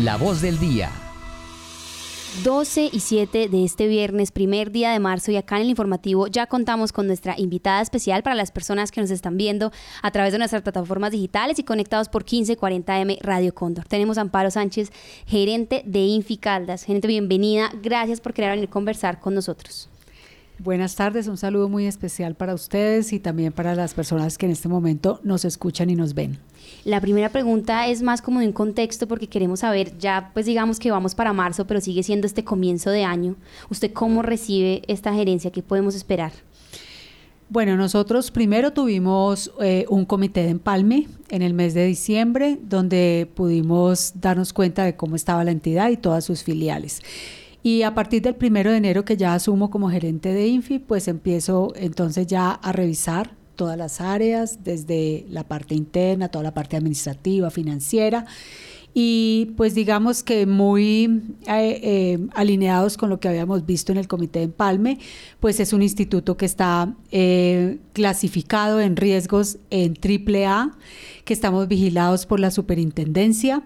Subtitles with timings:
[0.00, 0.90] La voz del día.
[2.44, 6.28] 12 y 7 de este viernes, primer día de marzo, y acá en el informativo
[6.28, 9.70] ya contamos con nuestra invitada especial para las personas que nos están viendo
[10.00, 13.84] a través de nuestras plataformas digitales y conectados por 1540M Radio Cóndor.
[13.84, 14.90] Tenemos a Amparo Sánchez,
[15.26, 16.84] gerente de Infi Caldas.
[16.84, 17.70] Gerente, bienvenida.
[17.82, 19.90] Gracias por querer venir a conversar con nosotros.
[20.58, 24.52] Buenas tardes, un saludo muy especial para ustedes y también para las personas que en
[24.52, 26.38] este momento nos escuchan y nos ven.
[26.84, 30.78] La primera pregunta es más como de un contexto porque queremos saber, ya pues digamos
[30.78, 33.34] que vamos para marzo, pero sigue siendo este comienzo de año.
[33.70, 35.50] ¿Usted cómo recibe esta gerencia?
[35.50, 36.32] ¿Qué podemos esperar?
[37.48, 43.28] Bueno, nosotros primero tuvimos eh, un comité de empalme en el mes de diciembre donde
[43.34, 47.02] pudimos darnos cuenta de cómo estaba la entidad y todas sus filiales.
[47.62, 51.06] Y a partir del primero de enero que ya asumo como gerente de Infi, pues
[51.08, 56.76] empiezo entonces ya a revisar todas las áreas, desde la parte interna, toda la parte
[56.76, 58.26] administrativa, financiera,
[58.94, 64.06] y pues digamos que muy eh, eh, alineados con lo que habíamos visto en el
[64.06, 64.98] Comité de Empalme,
[65.40, 70.76] pues es un instituto que está eh, clasificado en riesgos en AAA,
[71.24, 73.62] que estamos vigilados por la superintendencia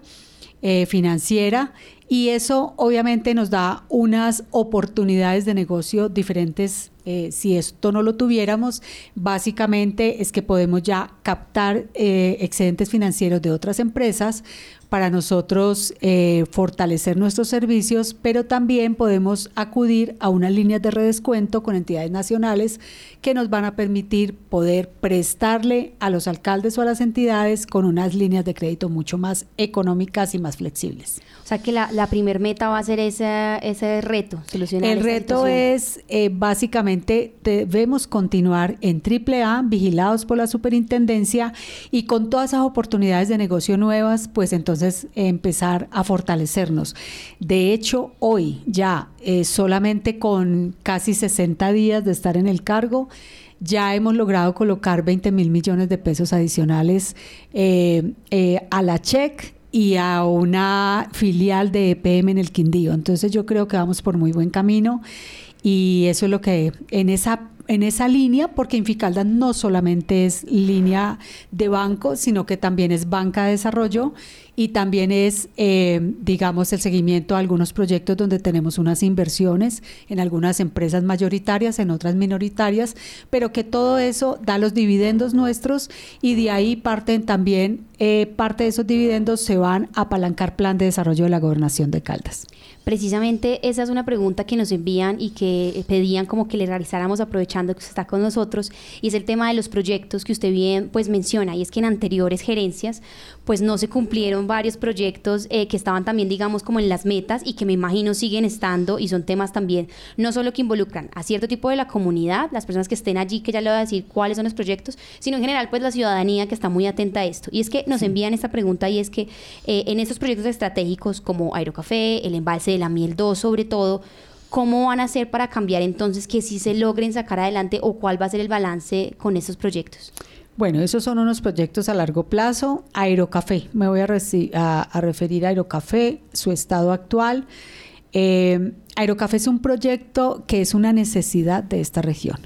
[0.87, 1.73] financiera
[2.09, 6.91] y eso obviamente nos da unas oportunidades de negocio diferentes.
[7.09, 8.81] Eh, si esto no lo tuviéramos,
[9.15, 14.43] básicamente es que podemos ya captar eh, excedentes financieros de otras empresas
[14.89, 21.63] para nosotros eh, fortalecer nuestros servicios, pero también podemos acudir a unas líneas de redescuento
[21.63, 22.79] con entidades nacionales
[23.21, 27.85] que nos van a permitir poder prestarle a los alcaldes o a las entidades con
[27.85, 31.21] unas líneas de crédito mucho más económicas y más flexibles.
[31.43, 35.01] O sea que la, la primer meta va a ser ese, ese reto, solucionar El
[35.01, 41.53] reto es eh, básicamente debemos continuar en AAA, vigilados por la superintendencia
[41.91, 46.95] y con todas esas oportunidades de negocio nuevas, pues entonces empezar a fortalecernos.
[47.39, 53.09] De hecho, hoy ya eh, solamente con casi 60 días de estar en el cargo,
[53.59, 57.15] ya hemos logrado colocar 20 mil millones de pesos adicionales
[57.53, 58.13] eh,
[58.69, 62.93] a la check y a una filial de EPM en el Quindío.
[62.93, 65.01] Entonces yo creo que vamos por muy buen camino
[65.69, 70.45] y eso es lo que en esa en esa línea, porque Inficalda no solamente es
[70.45, 71.19] línea
[71.51, 74.13] de banco, sino que también es banca de desarrollo
[74.59, 80.19] y también es, eh, digamos, el seguimiento a algunos proyectos donde tenemos unas inversiones en
[80.19, 82.95] algunas empresas mayoritarias, en otras minoritarias,
[83.29, 85.91] pero que todo eso da los dividendos nuestros
[86.23, 90.79] y de ahí parten también, eh, parte de esos dividendos se van a apalancar plan
[90.79, 92.47] de desarrollo de la gobernación de Caldas.
[92.83, 97.19] Precisamente esa es una pregunta que nos envían y que pedían como que le realizáramos
[97.19, 100.53] aprovechando que usted está con nosotros y es el tema de los proyectos que usted
[100.53, 103.01] bien pues menciona y es que en anteriores gerencias
[103.43, 107.41] pues no se cumplieron varios proyectos eh, que estaban también, digamos, como en las metas
[107.45, 111.23] y que me imagino siguen estando y son temas también, no solo que involucran a
[111.23, 113.81] cierto tipo de la comunidad, las personas que estén allí, que ya le voy a
[113.81, 117.19] decir cuáles son los proyectos, sino en general, pues la ciudadanía que está muy atenta
[117.19, 117.49] a esto.
[117.51, 119.27] Y es que nos envían esta pregunta y es que
[119.65, 124.01] eh, en estos proyectos estratégicos como Aerocafé, el embalse de la Miel 2 sobre todo,
[124.49, 128.21] ¿Cómo van a hacer para cambiar entonces que sí se logren sacar adelante o cuál
[128.21, 130.13] va a ser el balance con estos proyectos?
[130.57, 132.83] Bueno, esos son unos proyectos a largo plazo.
[132.93, 134.55] Aerocafé, me voy a, referir
[135.45, 137.45] a Aerocafé, su estado actual.
[138.11, 142.39] Eh, Aerocafé es un proyecto que es una necesidad de esta región.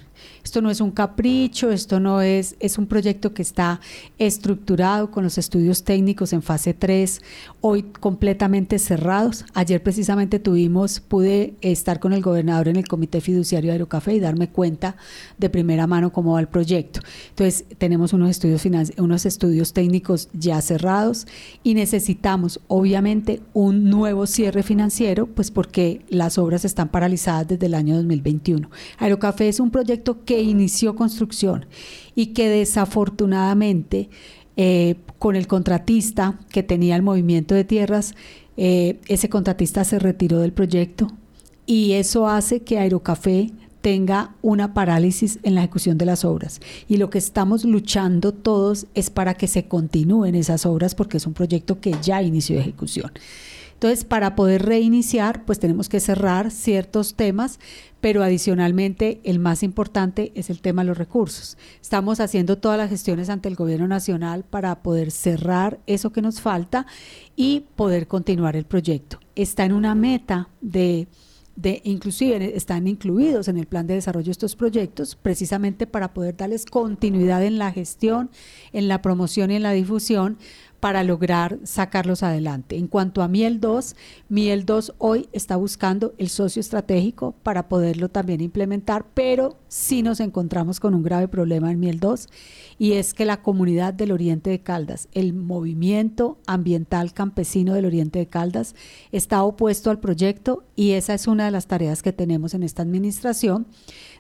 [0.43, 3.79] Esto no es un capricho, esto no es, es un proyecto que está
[4.17, 7.21] estructurado con los estudios técnicos en fase 3,
[7.61, 9.45] hoy completamente cerrados.
[9.53, 14.19] Ayer precisamente tuvimos, pude estar con el gobernador en el Comité Fiduciario de Aerocafé y
[14.19, 14.95] darme cuenta
[15.37, 17.01] de primera mano cómo va el proyecto.
[17.29, 18.63] Entonces, tenemos unos estudios,
[18.97, 21.27] unos estudios técnicos ya cerrados
[21.63, 27.73] y necesitamos, obviamente, un nuevo cierre financiero, pues porque las obras están paralizadas desde el
[27.73, 28.69] año 2021.
[28.97, 31.65] Aerocafé es un proyecto que que inició construcción
[32.15, 34.09] y que desafortunadamente
[34.55, 38.15] eh, con el contratista que tenía el movimiento de tierras,
[38.55, 41.09] eh, ese contratista se retiró del proyecto
[41.65, 43.51] y eso hace que Aerocafé
[43.81, 46.61] tenga una parálisis en la ejecución de las obras.
[46.87, 51.27] Y lo que estamos luchando todos es para que se continúen esas obras porque es
[51.27, 53.11] un proyecto que ya inició ejecución.
[53.81, 57.59] Entonces, para poder reiniciar, pues tenemos que cerrar ciertos temas,
[57.99, 61.57] pero adicionalmente el más importante es el tema de los recursos.
[61.81, 66.41] Estamos haciendo todas las gestiones ante el gobierno nacional para poder cerrar eso que nos
[66.41, 66.85] falta
[67.35, 69.19] y poder continuar el proyecto.
[69.33, 71.07] Está en una meta de
[71.55, 76.65] de inclusive están incluidos en el plan de desarrollo estos proyectos precisamente para poder darles
[76.65, 78.31] continuidad en la gestión,
[78.71, 80.37] en la promoción y en la difusión
[80.81, 82.75] para lograr sacarlos adelante.
[82.75, 83.95] En cuanto a Miel 2,
[84.29, 90.19] Miel 2 hoy está buscando el socio estratégico para poderlo también implementar, pero sí nos
[90.19, 92.27] encontramos con un grave problema en Miel 2
[92.79, 98.17] y es que la comunidad del Oriente de Caldas, el movimiento ambiental campesino del Oriente
[98.17, 98.75] de Caldas,
[99.11, 102.81] está opuesto al proyecto y esa es una de las tareas que tenemos en esta
[102.81, 103.67] administración.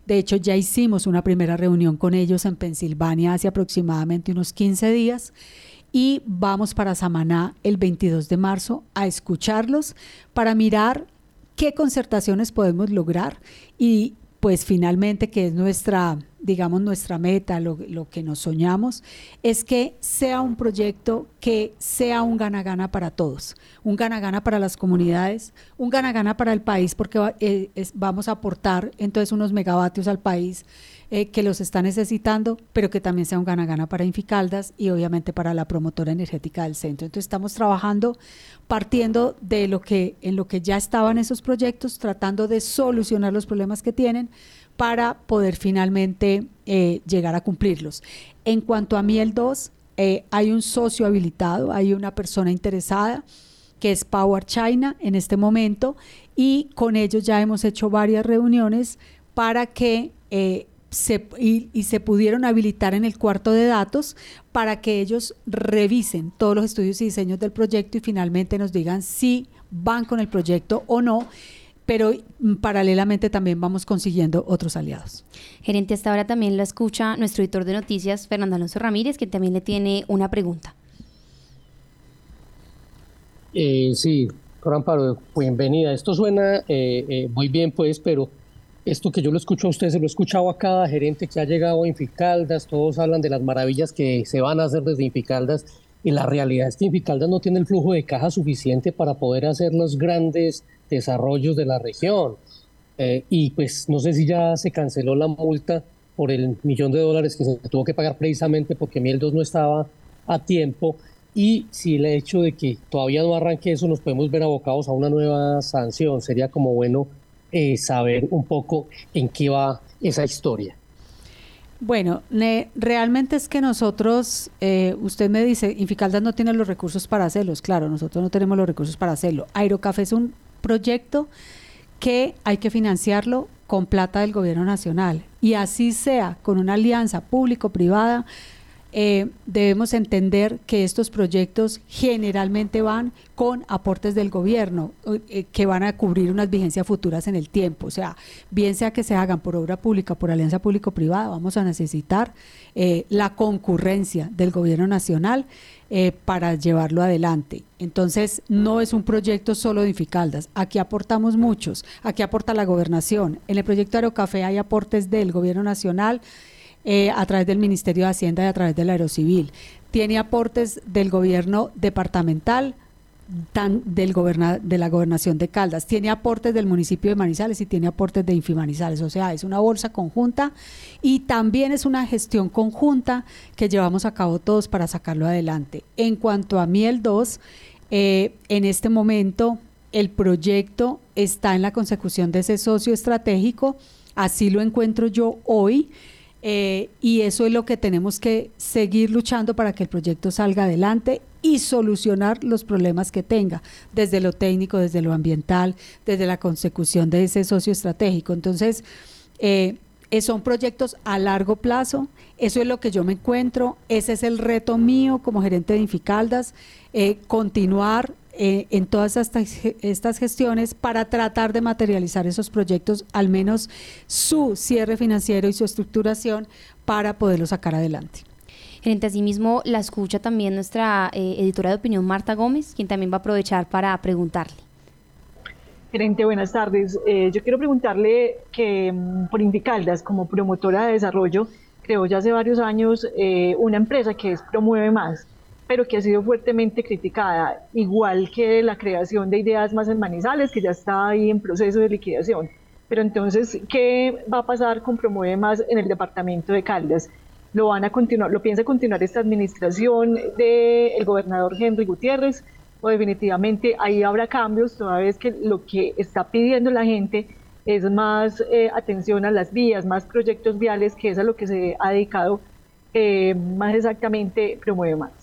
[0.05, 4.91] De hecho, ya hicimos una primera reunión con ellos en Pensilvania hace aproximadamente unos 15
[4.91, 5.33] días
[5.91, 9.95] y vamos para Samaná el 22 de marzo a escucharlos
[10.33, 11.07] para mirar
[11.55, 13.39] qué concertaciones podemos lograr
[13.77, 17.77] y pues finalmente que es nuestra, digamos, nuestra meta, lo,
[18.09, 19.03] que nos soñamos,
[19.43, 24.77] es que sea un proyecto que sea un gana-gana para todos, un gana-gana para las
[24.77, 30.17] comunidades, un gana-gana para el país, porque eh, vamos a aportar entonces unos megavatios al
[30.17, 30.65] país
[31.13, 35.33] eh, que los está necesitando, pero que también sea un gana-gana para Inficaldas y obviamente
[35.33, 37.05] para la promotora energética del centro.
[37.05, 38.17] Entonces estamos trabajando
[38.69, 43.45] partiendo de lo que en lo que ya estaban esos proyectos, tratando de solucionar los
[43.45, 44.29] problemas que tienen
[44.77, 48.03] para poder finalmente eh, llegar a cumplirlos.
[48.45, 53.25] En cuanto a Miel 2, eh, hay un socio habilitado, hay una persona interesada
[53.81, 55.97] que es Power China en este momento
[56.37, 58.97] y con ellos ya hemos hecho varias reuniones
[59.33, 60.13] para que
[61.39, 64.17] y, se pudieron habilitar en el cuarto de datos
[64.51, 69.01] para que ellos revisen todos los estudios y diseños del proyecto y finalmente nos digan
[69.01, 71.27] si van con el proyecto o no
[71.85, 72.13] pero
[72.61, 75.25] paralelamente también vamos consiguiendo otros aliados.
[75.61, 79.51] Gerente, hasta ahora también lo escucha nuestro editor de noticias, Fernando Alonso Ramírez, que también
[79.51, 80.73] le tiene una pregunta.
[83.53, 84.29] Eh, sí,
[84.63, 85.91] Amparo, bienvenida.
[85.91, 88.29] Esto suena eh, eh, muy bien, pues, pero
[88.85, 91.39] esto que yo lo escucho a usted, se lo he escuchado a cada gerente que
[91.39, 95.03] ha llegado a Inficaldas, todos hablan de las maravillas que se van a hacer desde
[95.03, 95.65] Inficaldas
[96.03, 99.45] y la realidad es que Inficaldas no tiene el flujo de caja suficiente para poder
[99.45, 102.35] hacer los grandes desarrollos de la región.
[102.97, 105.83] Eh, y pues no sé si ya se canceló la multa
[106.15, 109.41] por el millón de dólares que se tuvo que pagar precisamente porque Miel 2 no
[109.41, 109.87] estaba
[110.27, 110.97] a tiempo
[111.33, 114.91] y si el hecho de que todavía no arranque eso nos podemos ver abocados a
[114.91, 117.07] una nueva sanción, sería como bueno
[117.51, 120.75] eh, saber un poco en qué va esa historia.
[121.79, 122.21] Bueno,
[122.75, 127.63] realmente es que nosotros, eh, usted me dice, Inficaldas no tiene los recursos para hacerlos.
[127.63, 129.47] Claro, nosotros no tenemos los recursos para hacerlo.
[129.53, 131.27] Aerocafé es un proyecto
[131.99, 135.23] que hay que financiarlo con plata del gobierno nacional.
[135.41, 138.25] Y así sea, con una alianza público-privada,
[138.93, 144.91] eh, debemos entender que estos proyectos generalmente van con aportes del gobierno
[145.29, 147.87] eh, que van a cubrir unas vigencias futuras en el tiempo.
[147.87, 148.17] O sea,
[148.49, 152.33] bien sea que se hagan por obra pública, por alianza público-privada, vamos a necesitar
[152.75, 155.45] eh, la concurrencia del gobierno nacional
[156.23, 157.65] para llevarlo adelante.
[157.77, 160.47] Entonces, no es un proyecto solo de Inficaldas.
[160.55, 161.83] Aquí aportamos muchos.
[162.01, 163.39] Aquí aporta la gobernación.
[163.49, 166.21] En el proyecto Aerocafé hay aportes del gobierno nacional
[166.85, 169.51] eh, a través del Ministerio de Hacienda y a través del Aerocivil.
[169.91, 172.75] Tiene aportes del gobierno departamental,
[173.85, 174.13] del
[174.63, 178.33] de la gobernación de Caldas, tiene aportes del municipio de Manizales y tiene aportes de
[178.33, 180.51] Infimanizales, o sea, es una bolsa conjunta
[181.01, 183.23] y también es una gestión conjunta
[183.55, 185.83] que llevamos a cabo todos para sacarlo adelante.
[185.95, 187.39] En cuanto a Miel 2,
[187.91, 189.59] eh, en este momento
[189.93, 193.77] el proyecto está en la consecución de ese socio estratégico,
[194.15, 195.89] así lo encuentro yo hoy.
[196.41, 200.63] Eh, y eso es lo que tenemos que seguir luchando para que el proyecto salga
[200.63, 203.61] adelante y solucionar los problemas que tenga,
[203.93, 208.33] desde lo técnico, desde lo ambiental, desde la consecución de ese socio estratégico.
[208.33, 208.83] Entonces,
[209.39, 209.77] eh,
[210.09, 212.07] eh, son proyectos a largo plazo,
[212.37, 215.79] eso es lo que yo me encuentro, ese es el reto mío como gerente de
[215.79, 216.53] Inficaldas,
[217.27, 223.69] continuar eh, en todas estas, estas gestiones para tratar de materializar esos proyectos, al menos
[224.07, 226.47] su cierre financiero y su estructuración
[226.85, 228.21] para poderlo sacar adelante.
[228.81, 233.17] Gerente, asimismo la escucha también nuestra eh, editora de opinión Marta Gómez, quien también va
[233.17, 234.55] a aprovechar para preguntarle.
[235.91, 236.97] Gerente, buenas tardes.
[237.05, 241.47] Eh, yo quiero preguntarle que mm, por Indicaldas, como promotora de desarrollo,
[241.83, 243.05] creo ya hace varios años
[243.57, 245.27] una empresa que es Promueve Más
[245.71, 250.51] pero que ha sido fuertemente criticada, igual que la creación de ideas más en Manizales,
[250.51, 252.49] que ya está ahí en proceso de liquidación.
[252.89, 257.09] Pero entonces, ¿qué va a pasar con Promueve Más en el departamento de Caldas?
[257.53, 262.43] ¿Lo van a continuar, lo piensa continuar esta administración del gobernador Henry Gutiérrez?
[262.81, 267.29] ¿O definitivamente ahí habrá cambios, toda vez que lo que está pidiendo la gente
[267.65, 271.47] es más eh, atención a las vías, más proyectos viales, que es a lo que
[271.47, 272.41] se ha dedicado
[272.93, 275.20] eh, más exactamente Promueve Más?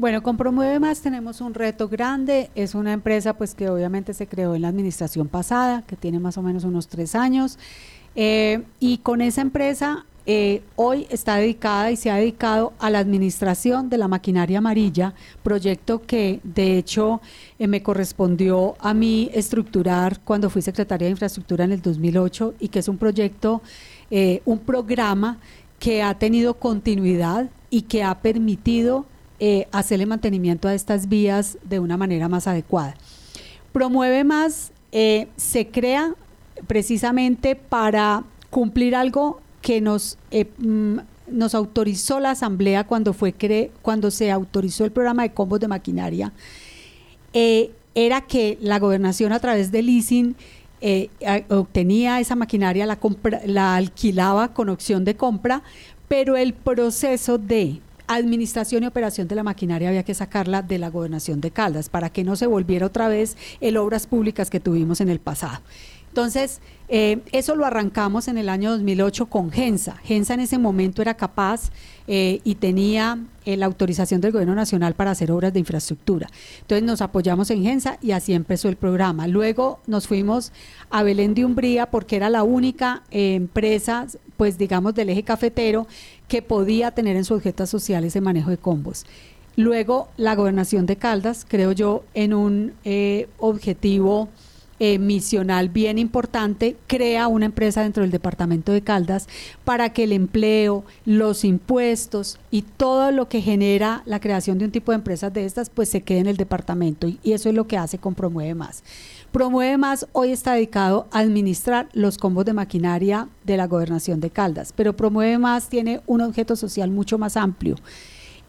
[0.00, 2.48] Bueno, con Promueve Más tenemos un reto grande.
[2.54, 6.38] Es una empresa pues que obviamente se creó en la administración pasada, que tiene más
[6.38, 7.58] o menos unos tres años.
[8.14, 12.98] Eh, y con esa empresa eh, hoy está dedicada y se ha dedicado a la
[12.98, 17.20] administración de la maquinaria amarilla, proyecto que de hecho
[17.58, 22.68] eh, me correspondió a mí estructurar cuando fui secretaria de infraestructura en el 2008 y
[22.68, 23.60] que es un proyecto,
[24.46, 25.36] un programa
[25.78, 29.04] que ha tenido continuidad y que ha permitido
[29.72, 32.94] hacerle mantenimiento a estas vías de una manera más adecuada.
[33.72, 36.14] Promueve más, se crea
[36.66, 43.70] precisamente para cumplir algo que nos, eh, mm, nos autorizó la Asamblea cuando, fue cre
[43.82, 46.32] cuando se autorizó el programa de combos de maquinaria,
[47.32, 50.36] eh, era que la gobernación a través del leasing
[50.80, 51.10] eh,
[51.50, 52.98] obtenía esa maquinaria, la,
[53.44, 55.62] la alquilaba con opción de compra,
[56.08, 57.80] pero el proceso de
[58.16, 62.10] administración y operación de la maquinaria había que sacarla de la gobernación de Caldas para
[62.10, 65.60] que no se volviera otra vez el obras públicas que tuvimos en el pasado.
[66.10, 69.96] Entonces, eh, eso lo arrancamos en el año 2008 con Gensa.
[70.02, 71.70] Gensa en ese momento era capaz
[72.08, 76.28] eh, y tenía eh, la autorización del Gobierno Nacional para hacer obras de infraestructura.
[76.62, 79.28] Entonces nos apoyamos en Gensa y así empezó el programa.
[79.28, 80.50] Luego nos fuimos
[80.90, 85.86] a Belén de Umbría porque era la única empresa, pues digamos, del eje cafetero
[86.26, 89.06] que podía tener en su objeto social ese manejo de combos.
[89.54, 92.72] Luego la gobernación de Caldas, creo yo, en un
[93.38, 94.28] objetivo
[94.80, 99.28] eh, misional bien importante, crea una empresa dentro del departamento de Caldas
[99.62, 104.70] para que el empleo, los impuestos y todo lo que genera la creación de un
[104.70, 107.06] tipo de empresas de estas, pues se quede en el departamento.
[107.06, 108.82] Y, y eso es lo que hace con Promueve Más.
[109.32, 114.30] Promueve Más hoy está dedicado a administrar los combos de maquinaria de la gobernación de
[114.30, 117.76] Caldas, pero Promueve Más tiene un objeto social mucho más amplio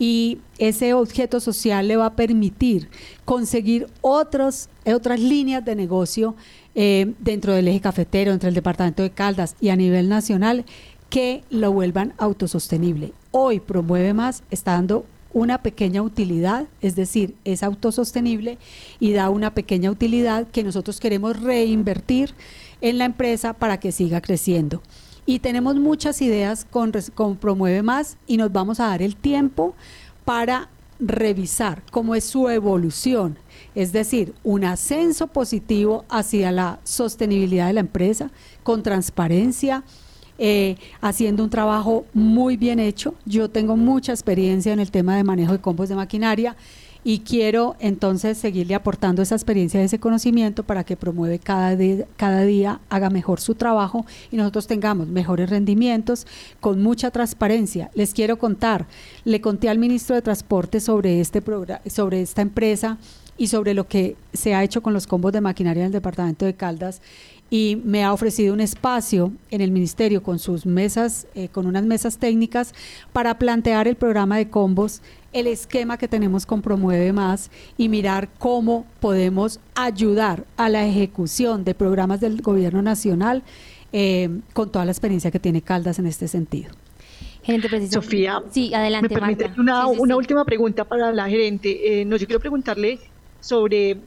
[0.01, 2.89] y ese objeto social le va a permitir
[3.24, 6.36] conseguir otros, otras líneas de negocio
[6.74, 10.65] eh, dentro del eje cafetero, entre el departamento de Caldas y a nivel nacional
[11.12, 13.13] que lo vuelvan autosostenible.
[13.29, 18.58] Hoy Promueve Más está dando una pequeña utilidad, es decir, es autosostenible
[19.00, 22.34] y da una pequeña utilidad que nosotros queremos reinvertir
[22.81, 24.81] en la empresa para que siga creciendo.
[25.25, 26.92] Y tenemos muchas ideas con,
[27.40, 29.75] Promueve Más y nos vamos a dar el tiempo
[30.25, 33.38] para revisar cómo es su evolución,
[33.74, 38.30] es decir, un ascenso positivo hacia la sostenibilidad de la empresa,
[38.62, 39.84] con transparencia,
[40.38, 43.16] eh, haciendo un trabajo muy bien hecho.
[43.25, 46.56] Yo tengo mucha experiencia en el tema de manejo de combos de maquinaria
[47.03, 52.43] y quiero entonces seguirle aportando esa experiencia, ese conocimiento para que promueve cada día, cada
[52.43, 56.27] día, haga mejor su trabajo y nosotros tengamos mejores rendimientos
[56.60, 57.89] con mucha transparencia.
[57.96, 58.86] Les quiero contar,
[59.25, 61.41] le conté al ministro de Transporte sobre, este
[61.88, 62.98] sobre esta empresa
[63.38, 66.46] y sobre lo que se ha hecho con los combos de maquinaria en el departamento
[66.46, 67.01] de Caldas
[67.51, 71.84] y me ha ofrecido un espacio en el ministerio con sus mesas, eh, con unas
[71.84, 72.74] mesas técnicas
[73.12, 75.01] para plantear el programa de combos,
[75.33, 81.63] el esquema que tenemos con Promueve Más y mirar cómo podemos ayudar a la ejecución
[81.63, 83.43] de programas del gobierno nacional
[83.93, 86.71] eh, con toda la experiencia que tiene Caldas en este sentido.
[87.43, 89.09] Gerente Sofía, sí, adelante.
[89.09, 92.01] Me permite una, una última pregunta para la gerente.
[92.01, 93.00] Eh, no, yo quiero preguntarle
[93.39, 93.97] sobre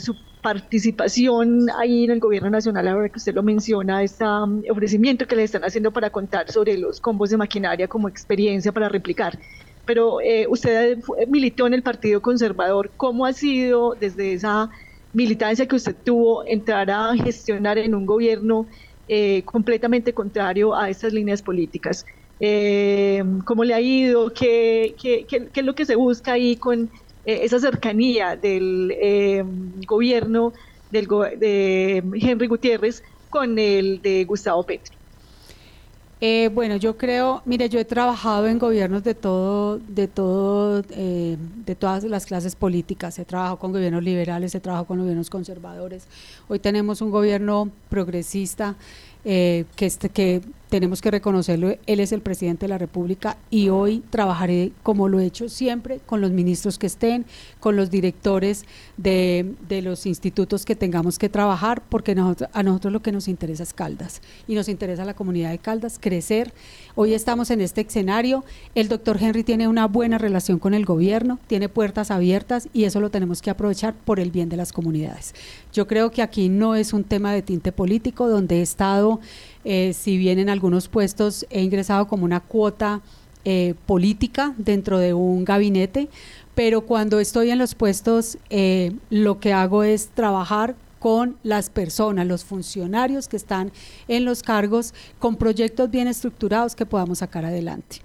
[0.00, 4.24] su participación ahí en el gobierno nacional, ahora que usted lo menciona, este
[4.70, 8.88] ofrecimiento que le están haciendo para contar sobre los combos de maquinaria como experiencia para
[8.88, 9.38] replicar.
[9.84, 10.98] Pero eh, usted
[11.28, 14.70] militó en el Partido Conservador, ¿cómo ha sido desde esa
[15.12, 18.66] militancia que usted tuvo entrar a gestionar en un gobierno
[19.08, 22.04] eh, completamente contrario a estas líneas políticas?
[22.40, 24.32] Eh, ¿Cómo le ha ido?
[24.32, 26.90] ¿Qué, qué, qué, qué es lo que se busca ahí con
[27.24, 29.44] eh, esa cercanía del eh,
[29.86, 30.52] gobierno
[30.90, 31.06] del
[31.38, 34.96] de Henry Gutiérrez con el de Gustavo Petro.
[36.24, 41.74] Eh, bueno, yo creo, mire, yo he trabajado en gobiernos de todo, de todo, de
[41.76, 43.18] todas las clases políticas.
[43.18, 46.06] He trabajado con gobiernos liberales, he trabajado con gobiernos conservadores.
[46.46, 48.76] Hoy tenemos un gobierno progresista
[49.24, 54.02] que, este, que tenemos que reconocerlo, él es el presidente de la República y hoy
[54.08, 57.26] trabajaré como lo he hecho siempre con los ministros que estén,
[57.60, 58.64] con los directores
[58.96, 63.74] de, los institutos que tengamos que trabajar, porque a nosotros lo que nos interesa es
[63.74, 66.54] Caldas y nos interesa la comunidad de Caldas, crecer.
[66.94, 68.42] Hoy estamos en este escenario,
[68.74, 72.98] el doctor Henry tiene una buena relación con el gobierno, tiene puertas abiertas y eso
[72.98, 75.34] lo tenemos que aprovechar por el bien de las comunidades.
[75.74, 79.20] Yo creo que aquí no es un tema de tinte político, donde he estado
[79.64, 83.00] eh, si bien en algunos puestos he ingresado como una cuota
[83.44, 86.08] eh, política dentro de un gabinete,
[86.54, 92.26] pero cuando estoy en los puestos eh, lo que hago es trabajar con las personas,
[92.26, 93.72] los funcionarios que están
[94.06, 98.02] en los cargos, con proyectos bien estructurados que podamos sacar adelante.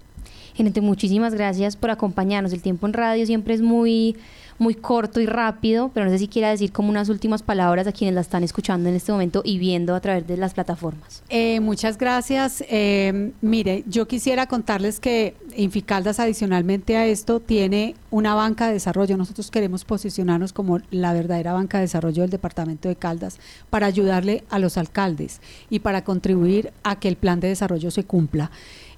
[0.58, 2.52] Gente, muchísimas gracias por acompañarnos.
[2.52, 4.16] El tiempo en radio siempre es muy
[4.60, 7.92] muy corto y rápido, pero no sé si quiera decir como unas últimas palabras a
[7.92, 11.22] quienes la están escuchando en este momento y viendo a través de las plataformas.
[11.30, 12.64] Eh, muchas gracias.
[12.70, 19.18] Eh, mire, yo quisiera contarles que Inficaldas adicionalmente a esto tiene una banca de desarrollo.
[19.18, 24.44] Nosotros queremos posicionarnos como la verdadera banca de desarrollo del departamento de Caldas para ayudarle
[24.50, 28.52] a los alcaldes y para contribuir a que el plan de desarrollo se cumpla.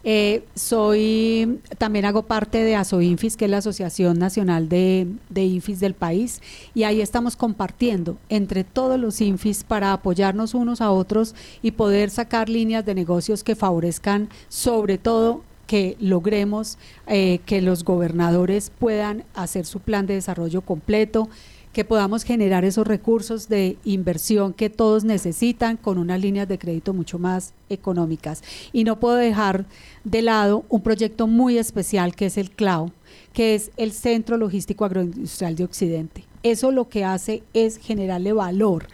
[0.04, 5.82] Eh, soy, también hago parte de ASOINFIS, que es la Asociación Nacional de, de, INFIS
[5.82, 6.42] del país,
[6.74, 12.12] y ahí estamos compartiendo entre todos los INFIS para apoyarnos unos a otros y poder
[12.12, 19.24] sacar líneas de negocios que favorezcan sobre todo que logremos eh, que los gobernadores puedan
[19.36, 21.30] hacer su plan de desarrollo completo,
[21.74, 26.94] que podamos generar esos recursos de inversión que todos necesitan con unas líneas de crédito
[26.94, 28.44] mucho más económicas.
[28.74, 29.66] Y no puedo dejar
[30.04, 32.92] de lado un proyecto muy especial que es el CLAO,
[33.34, 36.24] que es el Centro Logístico Agroindustrial de Occidente.
[36.42, 38.88] Eso lo que hace es generarle valor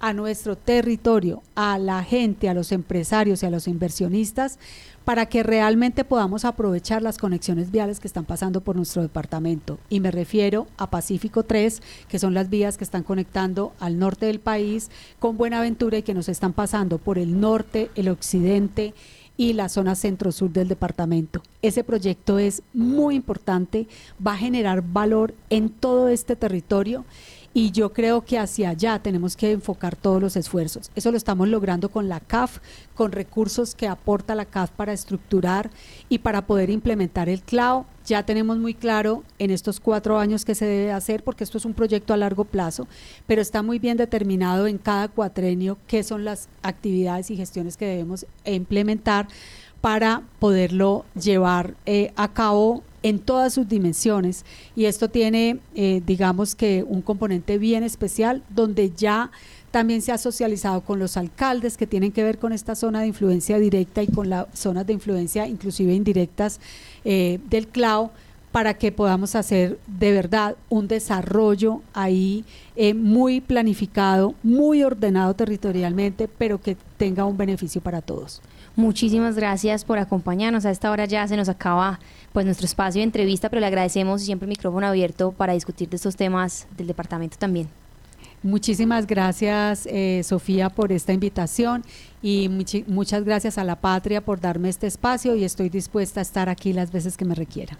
[0.00, 4.58] a nuestro territorio, a la gente, a los empresarios y a los inversionistas
[5.04, 9.78] para que realmente podamos aprovechar las conexiones viales que están pasando por nuestro departamento.
[9.88, 14.26] Y me refiero a Pacífico 3, que son las vías que están conectando al norte
[14.26, 18.94] del país con Buenaventura y que nos están pasando por el norte, el occidente
[19.36, 21.42] y la zona centro-sur del departamento.
[21.62, 23.88] Ese proyecto es muy importante,
[24.24, 27.06] va a generar valor en todo este territorio
[27.52, 30.90] y yo creo que hacia allá tenemos que enfocar todos los esfuerzos.
[30.94, 32.58] Eso lo estamos logrando con la CAF,
[32.94, 35.70] con recursos que aporta la CAF para estructurar
[36.08, 37.86] y para poder implementar el CLAO.
[38.06, 41.64] Ya tenemos muy claro en estos cuatro años qué se debe hacer, porque esto es
[41.64, 42.88] un proyecto a largo plazo,
[43.26, 47.86] pero está muy bien determinado en cada cuatrenio qué son las actividades y gestiones que
[47.86, 49.28] debemos implementar
[49.80, 54.44] para poderlo llevar eh, a cabo en todas sus dimensiones
[54.76, 59.30] y esto tiene, eh, digamos que, un componente bien especial donde ya
[59.70, 63.06] también se ha socializado con los alcaldes que tienen que ver con esta zona de
[63.06, 66.60] influencia directa y con las zonas de influencia inclusive indirectas
[67.04, 68.10] eh, del CLAO
[68.52, 72.44] para que podamos hacer de verdad un desarrollo ahí
[72.96, 78.42] muy planificado, muy ordenado territorialmente, pero que tenga un beneficio para todos.
[78.76, 80.64] Muchísimas gracias por acompañarnos.
[80.64, 81.98] A esta hora ya se nos acaba
[82.32, 85.96] pues nuestro espacio de entrevista, pero le agradecemos siempre el micrófono abierto para discutir de
[85.96, 87.68] estos temas del departamento también.
[88.42, 91.84] Muchísimas gracias, eh, Sofía, por esta invitación
[92.22, 92.48] y
[92.86, 96.72] muchas gracias a la patria por darme este espacio y estoy dispuesta a estar aquí
[96.72, 97.76] las veces que me requiera.